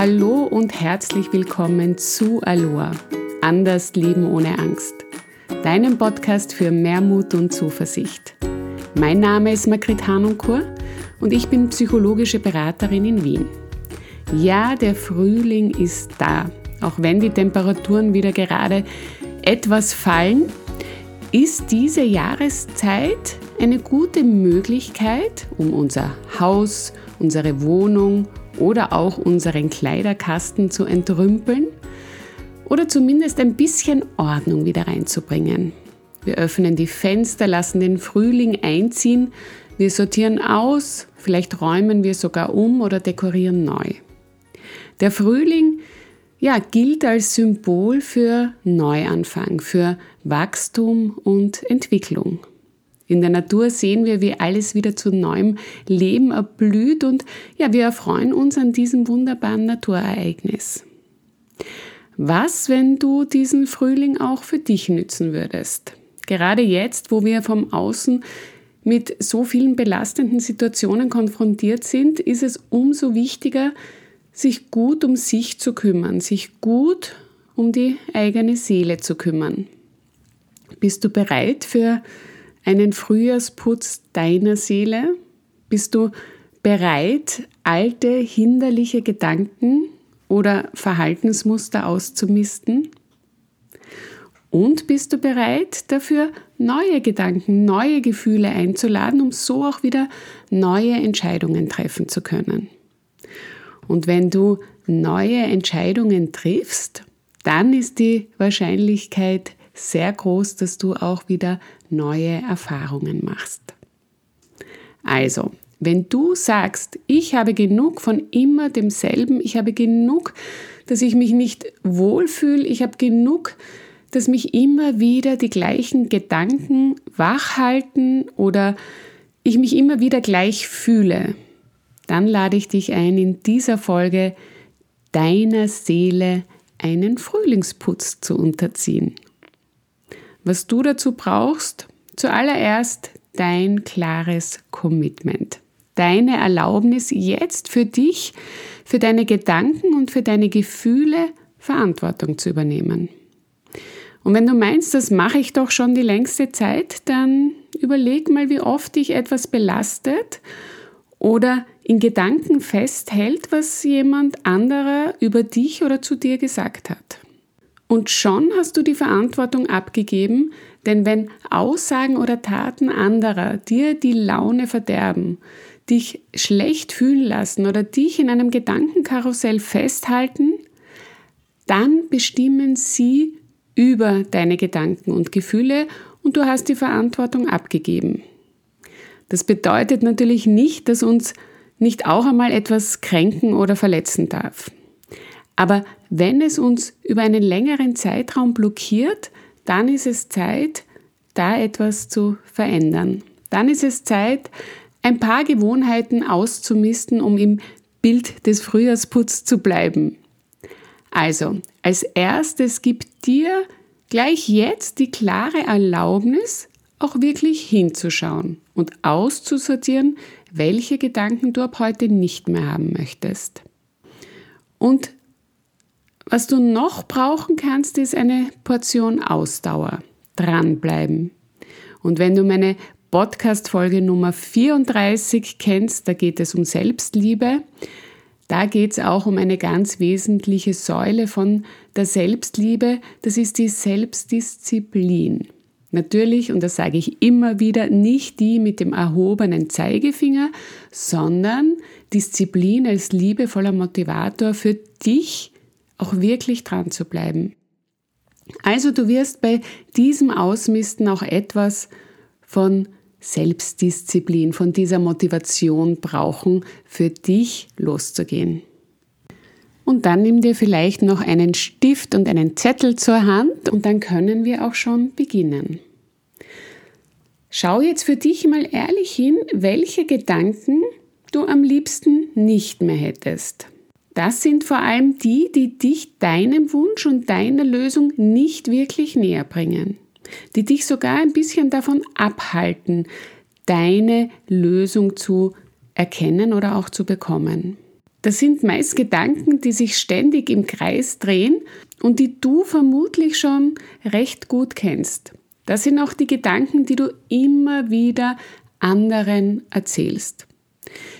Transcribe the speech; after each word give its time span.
Hallo 0.00 0.44
und 0.44 0.80
herzlich 0.80 1.32
willkommen 1.32 1.98
zu 1.98 2.40
Aloha. 2.42 2.92
Anders 3.40 3.96
Leben 3.96 4.30
ohne 4.30 4.56
Angst. 4.56 4.94
Deinem 5.64 5.98
Podcast 5.98 6.54
für 6.54 6.70
mehr 6.70 7.00
Mut 7.00 7.34
und 7.34 7.52
Zuversicht. 7.52 8.36
Mein 8.94 9.18
Name 9.18 9.52
ist 9.52 9.66
Margrit 9.66 10.06
Hanunkur 10.06 10.62
und 11.18 11.32
ich 11.32 11.48
bin 11.48 11.68
psychologische 11.70 12.38
Beraterin 12.38 13.06
in 13.06 13.24
Wien. 13.24 13.46
Ja, 14.36 14.76
der 14.76 14.94
Frühling 14.94 15.72
ist 15.72 16.12
da. 16.18 16.48
Auch 16.80 16.94
wenn 16.98 17.18
die 17.18 17.30
Temperaturen 17.30 18.14
wieder 18.14 18.30
gerade 18.30 18.84
etwas 19.42 19.92
fallen, 19.92 20.44
ist 21.32 21.72
diese 21.72 22.04
Jahreszeit 22.04 23.36
eine 23.60 23.80
gute 23.80 24.22
Möglichkeit, 24.22 25.48
um 25.58 25.72
unser 25.72 26.12
Haus, 26.38 26.92
unsere 27.18 27.60
Wohnung 27.62 28.28
oder 28.60 28.92
auch 28.92 29.18
unseren 29.18 29.70
Kleiderkasten 29.70 30.70
zu 30.70 30.84
entrümpeln 30.84 31.66
oder 32.64 32.88
zumindest 32.88 33.40
ein 33.40 33.54
bisschen 33.54 34.04
Ordnung 34.16 34.64
wieder 34.64 34.86
reinzubringen. 34.86 35.72
Wir 36.24 36.36
öffnen 36.36 36.76
die 36.76 36.86
Fenster, 36.86 37.46
lassen 37.46 37.80
den 37.80 37.98
Frühling 37.98 38.58
einziehen, 38.62 39.32
wir 39.78 39.90
sortieren 39.90 40.40
aus, 40.40 41.06
vielleicht 41.16 41.60
räumen 41.60 42.02
wir 42.02 42.14
sogar 42.14 42.54
um 42.54 42.80
oder 42.80 43.00
dekorieren 43.00 43.64
neu. 43.64 43.94
Der 45.00 45.10
Frühling 45.10 45.80
ja, 46.40 46.58
gilt 46.58 47.04
als 47.04 47.34
Symbol 47.34 48.00
für 48.00 48.52
Neuanfang, 48.64 49.60
für 49.60 49.98
Wachstum 50.24 51.18
und 51.24 51.68
Entwicklung. 51.68 52.40
In 53.08 53.22
der 53.22 53.30
Natur 53.30 53.70
sehen 53.70 54.04
wir, 54.04 54.20
wie 54.20 54.34
alles 54.34 54.74
wieder 54.74 54.94
zu 54.94 55.10
neuem 55.10 55.56
Leben 55.88 56.30
erblüht 56.30 57.02
und 57.02 57.24
ja, 57.56 57.72
wir 57.72 57.82
erfreuen 57.82 58.34
uns 58.34 58.58
an 58.58 58.72
diesem 58.72 59.08
wunderbaren 59.08 59.64
Naturereignis. 59.64 60.84
Was, 62.18 62.68
wenn 62.68 62.98
du 62.98 63.24
diesen 63.24 63.66
Frühling 63.66 64.18
auch 64.18 64.42
für 64.42 64.58
dich 64.58 64.90
nützen 64.90 65.32
würdest? 65.32 65.94
Gerade 66.26 66.62
jetzt, 66.62 67.10
wo 67.10 67.24
wir 67.24 67.42
vom 67.42 67.72
Außen 67.72 68.22
mit 68.84 69.16
so 69.22 69.44
vielen 69.44 69.74
belastenden 69.74 70.40
Situationen 70.40 71.08
konfrontiert 71.08 71.84
sind, 71.84 72.20
ist 72.20 72.42
es 72.42 72.60
umso 72.68 73.14
wichtiger, 73.14 73.72
sich 74.32 74.70
gut 74.70 75.02
um 75.04 75.16
sich 75.16 75.58
zu 75.58 75.72
kümmern, 75.72 76.20
sich 76.20 76.60
gut 76.60 77.16
um 77.56 77.72
die 77.72 77.96
eigene 78.12 78.56
Seele 78.56 78.98
zu 78.98 79.14
kümmern. 79.14 79.66
Bist 80.80 81.04
du 81.04 81.08
bereit 81.08 81.64
für 81.64 82.02
einen 82.68 82.92
Frühjahrsputz 82.92 84.02
deiner 84.12 84.56
Seele? 84.56 85.16
Bist 85.70 85.94
du 85.94 86.10
bereit, 86.62 87.48
alte, 87.62 88.10
hinderliche 88.10 89.00
Gedanken 89.00 89.86
oder 90.28 90.68
Verhaltensmuster 90.74 91.86
auszumisten? 91.86 92.90
Und 94.50 94.86
bist 94.86 95.14
du 95.14 95.18
bereit, 95.18 95.90
dafür 95.90 96.30
neue 96.58 97.00
Gedanken, 97.00 97.64
neue 97.64 98.02
Gefühle 98.02 98.50
einzuladen, 98.50 99.22
um 99.22 99.32
so 99.32 99.64
auch 99.64 99.82
wieder 99.82 100.10
neue 100.50 100.92
Entscheidungen 100.92 101.70
treffen 101.70 102.08
zu 102.08 102.20
können? 102.20 102.68
Und 103.86 104.06
wenn 104.06 104.28
du 104.28 104.58
neue 104.86 105.38
Entscheidungen 105.38 106.32
triffst, 106.32 107.04
dann 107.44 107.72
ist 107.72 107.98
die 107.98 108.28
Wahrscheinlichkeit 108.36 109.52
sehr 109.78 110.12
groß, 110.12 110.56
dass 110.56 110.78
du 110.78 110.94
auch 110.94 111.28
wieder 111.28 111.60
neue 111.90 112.42
Erfahrungen 112.48 113.24
machst. 113.24 113.62
Also, 115.02 115.52
wenn 115.80 116.08
du 116.08 116.34
sagst, 116.34 116.98
ich 117.06 117.34
habe 117.34 117.54
genug 117.54 118.00
von 118.00 118.24
immer 118.30 118.68
demselben, 118.68 119.40
ich 119.40 119.56
habe 119.56 119.72
genug, 119.72 120.34
dass 120.86 121.02
ich 121.02 121.14
mich 121.14 121.32
nicht 121.32 121.72
wohlfühle, 121.84 122.66
ich 122.66 122.82
habe 122.82 122.98
genug, 122.98 123.56
dass 124.10 124.26
mich 124.26 124.54
immer 124.54 124.98
wieder 124.98 125.36
die 125.36 125.50
gleichen 125.50 126.08
Gedanken 126.08 126.96
wachhalten 127.16 128.28
oder 128.36 128.76
ich 129.42 129.58
mich 129.58 129.76
immer 129.76 130.00
wieder 130.00 130.20
gleich 130.20 130.66
fühle, 130.66 131.34
dann 132.06 132.26
lade 132.26 132.56
ich 132.56 132.68
dich 132.68 132.92
ein, 132.92 133.18
in 133.18 133.42
dieser 133.42 133.78
Folge 133.78 134.34
deiner 135.12 135.68
Seele 135.68 136.42
einen 136.78 137.18
Frühlingsputz 137.18 138.20
zu 138.20 138.36
unterziehen. 138.36 139.14
Was 140.44 140.66
du 140.66 140.82
dazu 140.82 141.12
brauchst, 141.12 141.88
zuallererst 142.16 143.10
dein 143.34 143.84
klares 143.84 144.60
Commitment. 144.70 145.60
Deine 145.94 146.36
Erlaubnis 146.36 147.10
jetzt 147.10 147.68
für 147.68 147.84
dich, 147.84 148.32
für 148.84 148.98
deine 148.98 149.24
Gedanken 149.24 149.94
und 149.94 150.10
für 150.10 150.22
deine 150.22 150.48
Gefühle 150.48 151.30
Verantwortung 151.58 152.38
zu 152.38 152.50
übernehmen. 152.50 153.08
Und 154.24 154.34
wenn 154.34 154.46
du 154.46 154.54
meinst, 154.54 154.94
das 154.94 155.10
mache 155.10 155.38
ich 155.38 155.52
doch 155.52 155.70
schon 155.70 155.94
die 155.94 156.02
längste 156.02 156.52
Zeit, 156.52 157.02
dann 157.06 157.52
überleg 157.78 158.28
mal, 158.28 158.48
wie 158.48 158.60
oft 158.60 158.96
dich 158.96 159.10
etwas 159.10 159.46
belastet 159.46 160.40
oder 161.18 161.66
in 161.82 161.98
Gedanken 161.98 162.60
festhält, 162.60 163.50
was 163.50 163.82
jemand 163.82 164.44
anderer 164.46 165.14
über 165.20 165.42
dich 165.42 165.82
oder 165.82 166.02
zu 166.02 166.14
dir 166.14 166.38
gesagt 166.38 166.90
hat. 166.90 167.18
Und 167.88 168.10
schon 168.10 168.50
hast 168.56 168.76
du 168.76 168.82
die 168.82 168.94
Verantwortung 168.94 169.66
abgegeben, 169.66 170.52
denn 170.86 171.06
wenn 171.06 171.30
Aussagen 171.50 172.18
oder 172.18 172.42
Taten 172.42 172.90
anderer 172.90 173.56
dir 173.56 173.94
die 173.94 174.12
Laune 174.12 174.66
verderben, 174.66 175.38
dich 175.88 176.20
schlecht 176.34 176.92
fühlen 176.92 177.22
lassen 177.22 177.66
oder 177.66 177.82
dich 177.82 178.20
in 178.20 178.28
einem 178.28 178.50
Gedankenkarussell 178.50 179.58
festhalten, 179.58 180.52
dann 181.66 182.08
bestimmen 182.10 182.76
sie 182.76 183.38
über 183.74 184.22
deine 184.30 184.58
Gedanken 184.58 185.12
und 185.12 185.32
Gefühle 185.32 185.86
und 186.22 186.36
du 186.36 186.44
hast 186.44 186.68
die 186.68 186.74
Verantwortung 186.74 187.48
abgegeben. 187.48 188.22
Das 189.30 189.44
bedeutet 189.44 190.02
natürlich 190.02 190.46
nicht, 190.46 190.88
dass 190.88 191.02
uns 191.02 191.32
nicht 191.78 192.06
auch 192.06 192.26
einmal 192.26 192.50
etwas 192.50 193.00
kränken 193.00 193.54
oder 193.54 193.76
verletzen 193.76 194.28
darf. 194.28 194.70
Aber 195.58 195.84
wenn 196.08 196.40
es 196.40 196.60
uns 196.60 196.92
über 197.02 197.22
einen 197.22 197.42
längeren 197.42 197.96
Zeitraum 197.96 198.54
blockiert, 198.54 199.32
dann 199.64 199.88
ist 199.88 200.06
es 200.06 200.28
Zeit, 200.28 200.84
da 201.34 201.58
etwas 201.58 202.08
zu 202.08 202.38
verändern. 202.44 203.24
Dann 203.50 203.68
ist 203.68 203.82
es 203.82 204.04
Zeit, 204.04 204.52
ein 205.02 205.18
paar 205.18 205.42
Gewohnheiten 205.42 206.22
auszumisten, 206.22 207.20
um 207.20 207.38
im 207.38 207.58
Bild 208.02 208.46
des 208.46 208.60
Frühjahrsputz 208.60 209.44
zu 209.44 209.58
bleiben. 209.58 210.18
Also, 211.10 211.56
als 211.82 212.04
erstes 212.04 212.80
gibt 212.80 213.26
dir 213.26 213.64
gleich 214.10 214.48
jetzt 214.48 215.00
die 215.00 215.10
klare 215.10 215.66
Erlaubnis, 215.66 216.68
auch 217.00 217.20
wirklich 217.20 217.62
hinzuschauen 217.62 218.58
und 218.74 218.92
auszusortieren, 219.02 220.18
welche 220.52 220.98
Gedanken 220.98 221.52
du 221.52 221.62
ab 221.62 221.80
heute 221.80 222.06
nicht 222.08 222.46
mehr 222.46 222.72
haben 222.72 222.92
möchtest. 222.92 223.62
Und 224.78 225.17
was 226.30 226.46
du 226.46 226.60
noch 226.60 227.06
brauchen 227.08 227.56
kannst, 227.56 227.98
ist 227.98 228.14
eine 228.14 228.50
Portion 228.64 229.22
Ausdauer. 229.22 230.00
Dranbleiben. 230.36 231.32
Und 232.02 232.18
wenn 232.18 232.34
du 232.34 232.44
meine 232.44 232.76
Podcast-Folge 233.10 234.02
Nummer 234.02 234.32
34 234.32 235.58
kennst, 235.58 236.06
da 236.06 236.12
geht 236.12 236.40
es 236.40 236.54
um 236.54 236.64
Selbstliebe. 236.64 237.62
Da 238.46 238.66
geht 238.66 238.92
es 238.92 238.98
auch 238.98 239.26
um 239.26 239.36
eine 239.36 239.58
ganz 239.58 239.98
wesentliche 239.98 240.74
Säule 240.74 241.26
von 241.26 241.64
der 241.96 242.06
Selbstliebe. 242.06 243.00
Das 243.22 243.36
ist 243.36 243.58
die 243.58 243.68
Selbstdisziplin. 243.68 245.48
Natürlich, 245.90 246.52
und 246.52 246.62
das 246.62 246.76
sage 246.76 246.98
ich 246.98 247.22
immer 247.22 247.60
wieder, 247.60 247.88
nicht 247.88 248.40
die 248.40 248.58
mit 248.58 248.78
dem 248.78 248.92
erhobenen 248.92 249.70
Zeigefinger, 249.70 250.50
sondern 250.90 251.76
Disziplin 252.12 252.86
als 252.86 253.12
liebevoller 253.12 253.72
Motivator 253.72 254.52
für 254.52 254.74
dich 254.74 255.52
auch 255.98 256.20
wirklich 256.20 256.64
dran 256.64 256.90
zu 256.90 257.04
bleiben. 257.04 257.54
Also 258.62 258.90
du 258.90 259.08
wirst 259.08 259.40
bei 259.40 259.60
diesem 259.96 260.30
Ausmisten 260.30 261.08
auch 261.08 261.22
etwas 261.22 261.88
von 262.40 262.88
Selbstdisziplin, 263.20 264.52
von 264.52 264.72
dieser 264.72 264.98
Motivation 264.98 266.00
brauchen, 266.00 266.64
für 266.84 267.10
dich 267.10 267.68
loszugehen. 267.76 268.62
Und 269.84 270.06
dann 270.06 270.22
nimm 270.22 270.40
dir 270.40 270.54
vielleicht 270.54 271.02
noch 271.02 271.20
einen 271.20 271.54
Stift 271.54 272.14
und 272.14 272.28
einen 272.28 272.56
Zettel 272.56 272.96
zur 272.96 273.24
Hand 273.24 273.68
und 273.70 273.86
dann 273.86 274.00
können 274.00 274.44
wir 274.44 274.66
auch 274.66 274.74
schon 274.74 275.14
beginnen. 275.14 275.80
Schau 277.50 277.80
jetzt 277.80 278.04
für 278.04 278.16
dich 278.16 278.46
mal 278.46 278.68
ehrlich 278.70 279.10
hin, 279.10 279.36
welche 279.52 280.04
Gedanken 280.04 280.82
du 281.32 281.46
am 281.46 281.62
liebsten 281.62 282.28
nicht 282.34 282.82
mehr 282.82 282.96
hättest. 282.96 283.68
Das 284.18 284.42
sind 284.42 284.64
vor 284.64 284.80
allem 284.80 285.16
die, 285.20 285.48
die 285.54 285.78
dich 285.78 286.18
deinem 286.18 286.72
Wunsch 286.72 287.06
und 287.06 287.30
deiner 287.30 287.62
Lösung 287.62 288.12
nicht 288.16 288.68
wirklich 288.68 289.14
näher 289.14 289.44
bringen, 289.44 289.96
die 290.56 290.64
dich 290.64 290.86
sogar 290.86 291.18
ein 291.18 291.32
bisschen 291.32 291.70
davon 291.70 292.02
abhalten, 292.16 293.06
deine 293.66 294.30
Lösung 294.48 295.14
zu 295.14 295.54
erkennen 295.94 296.52
oder 296.52 296.74
auch 296.74 296.90
zu 296.90 297.06
bekommen. 297.06 297.76
Das 298.22 298.40
sind 298.40 298.64
meist 298.64 298.96
Gedanken, 298.96 299.60
die 299.60 299.70
sich 299.70 299.96
ständig 299.96 300.50
im 300.50 300.66
Kreis 300.66 301.20
drehen 301.20 301.60
und 302.02 302.18
die 302.18 302.40
du 302.40 302.64
vermutlich 302.64 303.38
schon 303.38 303.76
recht 304.04 304.48
gut 304.48 304.74
kennst. 304.74 305.32
Das 305.64 305.84
sind 305.84 306.00
auch 306.00 306.12
die 306.12 306.26
Gedanken, 306.26 306.86
die 306.86 306.96
du 306.96 307.14
immer 307.28 307.88
wieder 307.88 308.36
anderen 308.80 309.62
erzählst. 309.70 310.47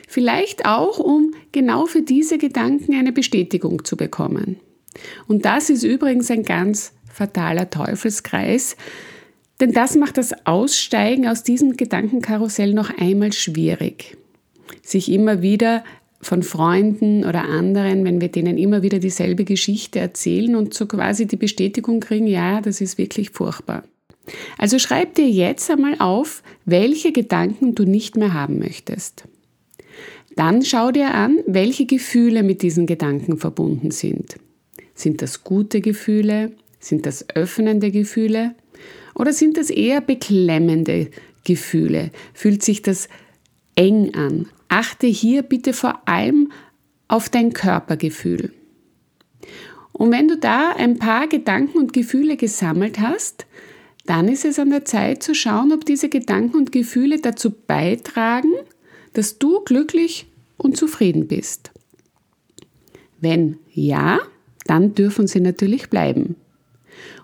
Vielleicht 0.09 0.65
auch, 0.65 0.99
um 0.99 1.35
genau 1.53 1.85
für 1.85 2.01
diese 2.01 2.39
Gedanken 2.39 2.95
eine 2.95 3.13
Bestätigung 3.13 3.85
zu 3.85 3.97
bekommen. 3.97 4.57
Und 5.29 5.45
das 5.45 5.69
ist 5.69 5.85
übrigens 5.85 6.31
ein 6.31 6.45
ganz 6.45 6.93
fataler 7.13 7.69
Teufelskreis, 7.69 8.77
denn 9.61 9.73
das 9.73 9.97
macht 9.97 10.17
das 10.17 10.47
Aussteigen 10.47 11.29
aus 11.29 11.43
diesem 11.43 11.77
Gedankenkarussell 11.77 12.73
noch 12.73 12.91
einmal 12.97 13.33
schwierig. 13.33 14.17
Sich 14.83 15.13
immer 15.13 15.43
wieder 15.43 15.85
von 16.23 16.43
Freunden 16.43 17.25
oder 17.25 17.45
anderen, 17.45 18.05
wenn 18.05 18.21
wir 18.23 18.29
denen 18.29 18.57
immer 18.57 18.83
wieder 18.83 19.01
dieselbe 19.01 19.45
Geschichte 19.45 19.99
erzählen 19.99 20.57
und 20.57 20.73
so 20.73 20.87
quasi 20.87 21.27
die 21.27 21.37
Bestätigung 21.37 22.01
kriegen, 22.01 22.27
ja, 22.27 22.63
das 22.63 22.81
ist 22.81 22.97
wirklich 22.97 23.31
furchtbar. 23.31 23.85
Also 24.57 24.79
schreib 24.79 25.15
dir 25.15 25.29
jetzt 25.29 25.71
einmal 25.71 25.97
auf, 25.99 26.43
welche 26.65 27.13
Gedanken 27.13 27.75
du 27.75 27.85
nicht 27.85 28.17
mehr 28.17 28.33
haben 28.33 28.59
möchtest. 28.59 29.25
Dann 30.39 30.63
schau 30.63 30.93
dir 30.93 31.15
an, 31.15 31.41
welche 31.49 31.85
Gefühle 31.85 32.45
mit 32.45 32.63
diesen 32.63 32.87
Gedanken 32.87 33.39
verbunden 33.39 33.91
sind. 33.91 34.37
Sind 34.95 35.21
das 35.21 35.43
gute 35.43 35.81
Gefühle? 35.81 36.53
Sind 36.79 37.07
das 37.07 37.29
öffnende 37.31 37.91
Gefühle? 37.91 38.55
Oder 39.17 39.33
sind 39.33 39.57
das 39.57 39.69
eher 39.69 40.01
beklemmende 40.01 41.11
Gefühle? 41.43 42.13
Fühlt 42.35 42.63
sich 42.63 42.83
das 42.83 43.09
eng 43.75 44.15
an? 44.15 44.47
Achte 44.69 45.09
hier 45.09 45.43
bitte 45.43 45.73
vor 45.73 46.03
allem 46.07 46.53
auf 47.09 47.29
dein 47.29 47.53
Körpergefühl. 47.53 48.53
Und 49.91 50.13
wenn 50.13 50.29
du 50.29 50.37
da 50.37 50.71
ein 50.71 51.01
paar 51.01 51.27
Gedanken 51.27 51.79
und 51.79 51.93
Gefühle 51.93 52.37
gesammelt 52.37 53.01
hast, 53.01 53.45
dann 54.07 54.29
ist 54.29 54.45
es 54.45 54.61
an 54.61 54.71
der 54.71 54.85
Zeit 54.85 55.21
zu 55.21 55.35
schauen, 55.35 55.73
ob 55.73 55.85
diese 55.85 56.09
Gedanken 56.09 56.59
und 56.59 56.71
Gefühle 56.71 57.19
dazu 57.19 57.51
beitragen, 57.51 58.53
dass 59.15 59.41
du 59.41 59.65
glücklich 59.65 60.28
und 60.59 60.77
zufrieden 60.77 61.27
bist. 61.27 61.71
Wenn 63.21 63.59
ja, 63.73 64.21
dann 64.67 64.95
dürfen 64.95 65.27
sie 65.27 65.41
natürlich 65.41 65.89
bleiben. 65.89 66.37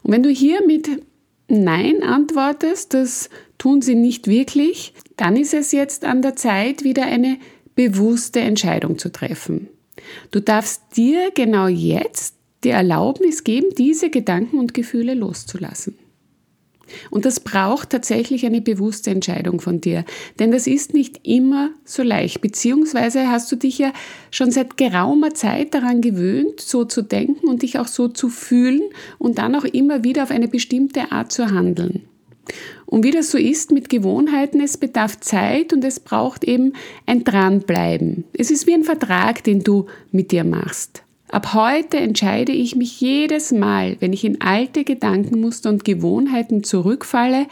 Und 0.02 0.12
wenn 0.12 0.22
du 0.22 0.30
hier 0.30 0.66
mit 0.66 0.88
Nein 1.48 2.02
antwortest, 2.02 2.94
das 2.94 3.28
tun 3.58 3.82
sie 3.82 3.94
nicht 3.94 4.26
wirklich, 4.26 4.94
dann 5.16 5.36
ist 5.36 5.52
es 5.52 5.72
jetzt 5.72 6.04
an 6.04 6.22
der 6.22 6.36
Zeit, 6.36 6.84
wieder 6.84 7.04
eine 7.04 7.38
bewusste 7.74 8.40
Entscheidung 8.40 8.98
zu 8.98 9.12
treffen. 9.12 9.68
Du 10.30 10.40
darfst 10.40 10.96
dir 10.96 11.30
genau 11.34 11.66
jetzt 11.66 12.36
die 12.62 12.70
Erlaubnis 12.70 13.44
geben, 13.44 13.68
diese 13.76 14.10
Gedanken 14.10 14.58
und 14.58 14.74
Gefühle 14.74 15.14
loszulassen. 15.14 15.98
Und 17.10 17.24
das 17.24 17.40
braucht 17.40 17.90
tatsächlich 17.90 18.46
eine 18.46 18.60
bewusste 18.60 19.10
Entscheidung 19.10 19.60
von 19.60 19.80
dir. 19.80 20.04
Denn 20.38 20.50
das 20.50 20.66
ist 20.66 20.94
nicht 20.94 21.20
immer 21.22 21.70
so 21.84 22.02
leicht. 22.02 22.40
Beziehungsweise 22.40 23.28
hast 23.28 23.50
du 23.52 23.56
dich 23.56 23.78
ja 23.78 23.92
schon 24.30 24.50
seit 24.50 24.76
geraumer 24.76 25.34
Zeit 25.34 25.74
daran 25.74 26.00
gewöhnt, 26.00 26.60
so 26.60 26.84
zu 26.84 27.02
denken 27.02 27.46
und 27.46 27.62
dich 27.62 27.78
auch 27.78 27.88
so 27.88 28.08
zu 28.08 28.28
fühlen 28.28 28.82
und 29.18 29.38
dann 29.38 29.54
auch 29.54 29.64
immer 29.64 30.04
wieder 30.04 30.22
auf 30.22 30.30
eine 30.30 30.48
bestimmte 30.48 31.12
Art 31.12 31.32
zu 31.32 31.50
handeln. 31.50 32.02
Und 32.86 33.04
wie 33.04 33.10
das 33.10 33.30
so 33.30 33.38
ist 33.38 33.72
mit 33.72 33.88
Gewohnheiten, 33.88 34.60
es 34.60 34.76
bedarf 34.76 35.18
Zeit 35.20 35.72
und 35.72 35.84
es 35.84 36.00
braucht 36.00 36.44
eben 36.44 36.74
ein 37.06 37.24
Dranbleiben. 37.24 38.24
Es 38.32 38.50
ist 38.50 38.66
wie 38.66 38.74
ein 38.74 38.84
Vertrag, 38.84 39.42
den 39.44 39.64
du 39.64 39.86
mit 40.12 40.30
dir 40.30 40.44
machst. 40.44 41.03
Ab 41.34 41.52
heute 41.52 41.96
entscheide 41.96 42.52
ich 42.52 42.76
mich 42.76 43.00
jedes 43.00 43.50
Mal, 43.50 43.96
wenn 43.98 44.12
ich 44.12 44.24
in 44.24 44.40
alte 44.40 44.84
Gedankenmuster 44.84 45.68
und 45.68 45.84
Gewohnheiten 45.84 46.62
zurückfalle, 46.62 47.48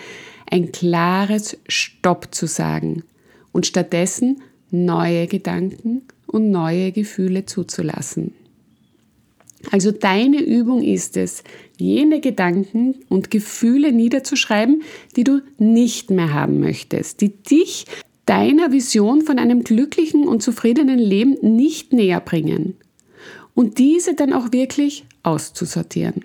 ein 0.49 0.71
klares 0.71 1.59
Stopp 1.67 2.33
zu 2.33 2.47
sagen 2.47 3.03
und 3.51 3.67
stattdessen 3.67 4.41
neue 4.71 5.27
Gedanken 5.27 6.03
und 6.29 6.53
neue 6.53 6.93
Gefühle 6.93 7.45
zuzulassen. 7.45 8.35
Also 9.73 9.91
deine 9.91 10.41
Übung 10.41 10.81
ist 10.81 11.17
es, 11.17 11.43
jene 11.77 12.21
Gedanken 12.21 13.01
und 13.09 13.33
Gefühle 13.33 13.91
niederzuschreiben, 13.91 14.83
die 15.17 15.25
du 15.25 15.41
nicht 15.59 16.09
mehr 16.13 16.33
haben 16.33 16.61
möchtest, 16.61 17.21
die 17.21 17.31
dich 17.31 17.87
deiner 18.27 18.71
Vision 18.71 19.23
von 19.23 19.41
einem 19.41 19.65
glücklichen 19.65 20.29
und 20.29 20.41
zufriedenen 20.41 21.01
Leben 21.01 21.37
nicht 21.43 21.93
näher 21.93 22.21
bringen 22.21 22.77
und 23.55 23.79
diese 23.79 24.15
dann 24.15 24.33
auch 24.33 24.53
wirklich 24.53 25.05
auszusortieren. 25.23 26.25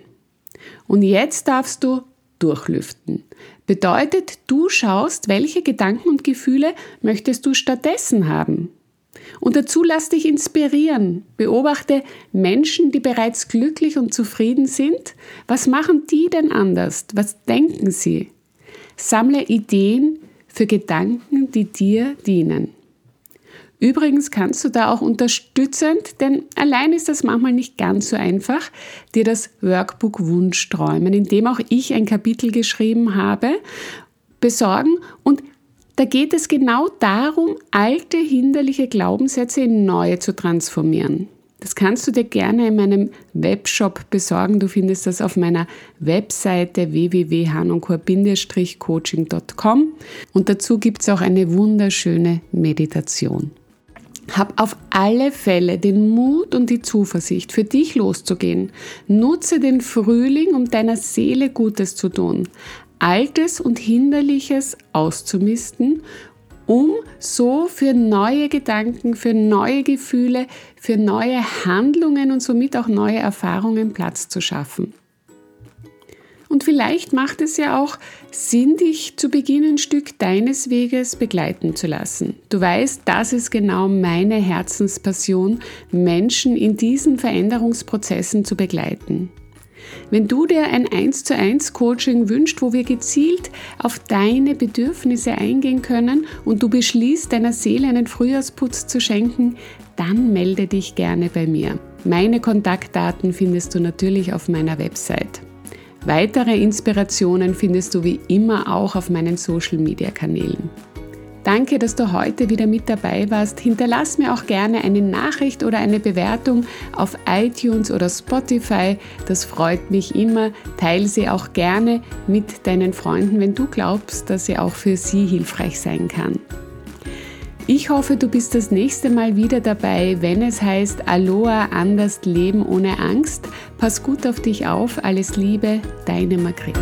Und 0.86 1.02
jetzt 1.02 1.48
darfst 1.48 1.84
du 1.84 2.02
durchlüften. 2.38 3.24
Bedeutet, 3.66 4.38
du 4.46 4.68
schaust, 4.68 5.28
welche 5.28 5.62
Gedanken 5.62 6.08
und 6.08 6.24
Gefühle 6.24 6.74
möchtest 7.02 7.44
du 7.46 7.54
stattdessen 7.54 8.28
haben. 8.28 8.70
Und 9.40 9.56
dazu 9.56 9.82
lass 9.82 10.08
dich 10.08 10.26
inspirieren. 10.26 11.24
Beobachte 11.36 12.02
Menschen, 12.32 12.92
die 12.92 13.00
bereits 13.00 13.48
glücklich 13.48 13.98
und 13.98 14.14
zufrieden 14.14 14.66
sind. 14.66 15.14
Was 15.46 15.66
machen 15.66 16.04
die 16.10 16.28
denn 16.30 16.52
anders? 16.52 17.06
Was 17.14 17.42
denken 17.44 17.90
sie? 17.90 18.30
Sammle 18.96 19.44
Ideen 19.44 20.18
für 20.46 20.66
Gedanken, 20.66 21.50
die 21.52 21.64
dir 21.64 22.16
dienen. 22.26 22.74
Übrigens 23.80 24.32
kannst 24.32 24.64
du 24.64 24.70
da 24.70 24.92
auch 24.92 25.00
unterstützend, 25.00 26.20
denn 26.20 26.44
allein 26.56 26.92
ist 26.92 27.08
das 27.08 27.22
manchmal 27.22 27.52
nicht 27.52 27.78
ganz 27.78 28.10
so 28.10 28.16
einfach, 28.16 28.72
dir 29.14 29.22
das 29.22 29.50
Workbook 29.60 30.26
Wunschträumen, 30.26 31.12
in 31.12 31.24
dem 31.24 31.46
auch 31.46 31.60
ich 31.68 31.94
ein 31.94 32.04
Kapitel 32.04 32.50
geschrieben 32.50 33.14
habe, 33.14 33.52
besorgen. 34.40 34.96
Und 35.22 35.44
da 35.94 36.04
geht 36.04 36.34
es 36.34 36.48
genau 36.48 36.88
darum, 36.98 37.56
alte 37.70 38.16
hinderliche 38.16 38.88
Glaubenssätze 38.88 39.60
in 39.60 39.84
neue 39.84 40.18
zu 40.18 40.34
transformieren. 40.34 41.28
Das 41.60 41.74
kannst 41.74 42.06
du 42.06 42.12
dir 42.12 42.24
gerne 42.24 42.68
in 42.68 42.76
meinem 42.76 43.10
Webshop 43.32 44.08
besorgen. 44.10 44.60
Du 44.60 44.68
findest 44.68 45.08
das 45.08 45.20
auf 45.20 45.36
meiner 45.36 45.66
Webseite 45.98 46.92
www.hanonchor-coaching.com 46.92 49.92
und 50.32 50.48
dazu 50.48 50.78
gibt 50.78 51.02
es 51.02 51.08
auch 51.08 51.20
eine 51.20 51.52
wunderschöne 51.52 52.42
Meditation. 52.52 53.50
Hab 54.32 54.60
auf 54.60 54.76
alle 54.90 55.32
Fälle 55.32 55.78
den 55.78 56.10
Mut 56.10 56.54
und 56.54 56.70
die 56.70 56.82
Zuversicht, 56.82 57.52
für 57.52 57.64
dich 57.64 57.94
loszugehen. 57.94 58.72
Nutze 59.06 59.58
den 59.60 59.80
Frühling, 59.80 60.54
um 60.54 60.66
deiner 60.66 60.96
Seele 60.96 61.50
Gutes 61.50 61.96
zu 61.96 62.08
tun, 62.08 62.48
Altes 62.98 63.60
und 63.60 63.78
Hinderliches 63.78 64.76
auszumisten, 64.92 66.02
um 66.66 66.90
so 67.18 67.66
für 67.66 67.94
neue 67.94 68.48
Gedanken, 68.48 69.14
für 69.14 69.32
neue 69.32 69.82
Gefühle, 69.82 70.46
für 70.76 70.98
neue 70.98 71.42
Handlungen 71.64 72.30
und 72.30 72.42
somit 72.42 72.76
auch 72.76 72.88
neue 72.88 73.16
Erfahrungen 73.16 73.94
Platz 73.94 74.28
zu 74.28 74.40
schaffen. 74.40 74.92
Und 76.48 76.64
vielleicht 76.64 77.12
macht 77.12 77.40
es 77.40 77.56
ja 77.56 77.82
auch 77.82 77.98
Sinn, 78.30 78.76
dich 78.76 79.16
zu 79.16 79.28
Beginn 79.28 79.64
ein 79.64 79.78
Stück 79.78 80.18
deines 80.18 80.70
Weges 80.70 81.16
begleiten 81.16 81.76
zu 81.76 81.86
lassen. 81.86 82.36
Du 82.48 82.60
weißt, 82.60 83.02
das 83.04 83.32
ist 83.32 83.50
genau 83.50 83.88
meine 83.88 84.36
Herzenspassion, 84.36 85.60
Menschen 85.90 86.56
in 86.56 86.76
diesen 86.76 87.18
Veränderungsprozessen 87.18 88.44
zu 88.44 88.56
begleiten. 88.56 89.30
Wenn 90.10 90.28
du 90.28 90.46
dir 90.46 90.64
ein 90.64 90.90
1 90.90 91.24
zu 91.24 91.34
1 91.34 91.72
Coaching 91.72 92.28
wünscht, 92.28 92.62
wo 92.62 92.72
wir 92.72 92.84
gezielt 92.84 93.50
auf 93.78 93.98
deine 93.98 94.54
Bedürfnisse 94.54 95.32
eingehen 95.32 95.82
können 95.82 96.26
und 96.44 96.62
du 96.62 96.68
beschließt, 96.68 97.32
deiner 97.32 97.52
Seele 97.52 97.88
einen 97.88 98.06
Frühjahrsputz 98.06 98.86
zu 98.86 99.00
schenken, 99.00 99.56
dann 99.96 100.32
melde 100.32 100.66
dich 100.66 100.94
gerne 100.94 101.30
bei 101.32 101.46
mir. 101.46 101.78
Meine 102.04 102.40
Kontaktdaten 102.40 103.32
findest 103.32 103.74
du 103.74 103.80
natürlich 103.80 104.32
auf 104.32 104.48
meiner 104.48 104.78
Website. 104.78 105.47
Weitere 106.04 106.56
Inspirationen 106.56 107.54
findest 107.54 107.94
du 107.94 108.04
wie 108.04 108.20
immer 108.28 108.72
auch 108.72 108.96
auf 108.96 109.10
meinen 109.10 109.36
Social-Media-Kanälen. 109.36 110.70
Danke, 111.44 111.78
dass 111.78 111.94
du 111.94 112.12
heute 112.12 112.50
wieder 112.50 112.66
mit 112.66 112.88
dabei 112.88 113.30
warst. 113.30 113.60
Hinterlass 113.60 114.18
mir 114.18 114.34
auch 114.34 114.46
gerne 114.46 114.84
eine 114.84 115.00
Nachricht 115.00 115.62
oder 115.62 115.78
eine 115.78 115.98
Bewertung 115.98 116.66
auf 116.94 117.16
iTunes 117.26 117.90
oder 117.90 118.10
Spotify. 118.10 118.98
Das 119.26 119.46
freut 119.46 119.90
mich 119.90 120.14
immer. 120.14 120.50
Teile 120.76 121.08
sie 121.08 121.28
auch 121.28 121.52
gerne 121.54 122.02
mit 122.26 122.66
deinen 122.66 122.92
Freunden, 122.92 123.40
wenn 123.40 123.54
du 123.54 123.66
glaubst, 123.66 124.28
dass 124.28 124.46
sie 124.46 124.58
auch 124.58 124.74
für 124.74 124.96
sie 124.96 125.24
hilfreich 125.24 125.80
sein 125.80 126.08
kann. 126.08 126.38
Ich 127.70 127.90
hoffe, 127.90 128.16
du 128.16 128.28
bist 128.28 128.54
das 128.54 128.70
nächste 128.70 129.10
Mal 129.10 129.36
wieder 129.36 129.60
dabei, 129.60 130.16
wenn 130.20 130.40
es 130.40 130.62
heißt 130.62 131.06
Aloha, 131.06 131.66
anders 131.66 132.20
leben 132.24 132.64
ohne 132.64 132.98
Angst. 132.98 133.46
Pass 133.76 134.02
gut 134.02 134.26
auf 134.26 134.40
dich 134.40 134.66
auf. 134.66 135.04
Alles 135.04 135.36
Liebe, 135.36 135.80
deine 136.06 136.38
Margret. 136.38 136.78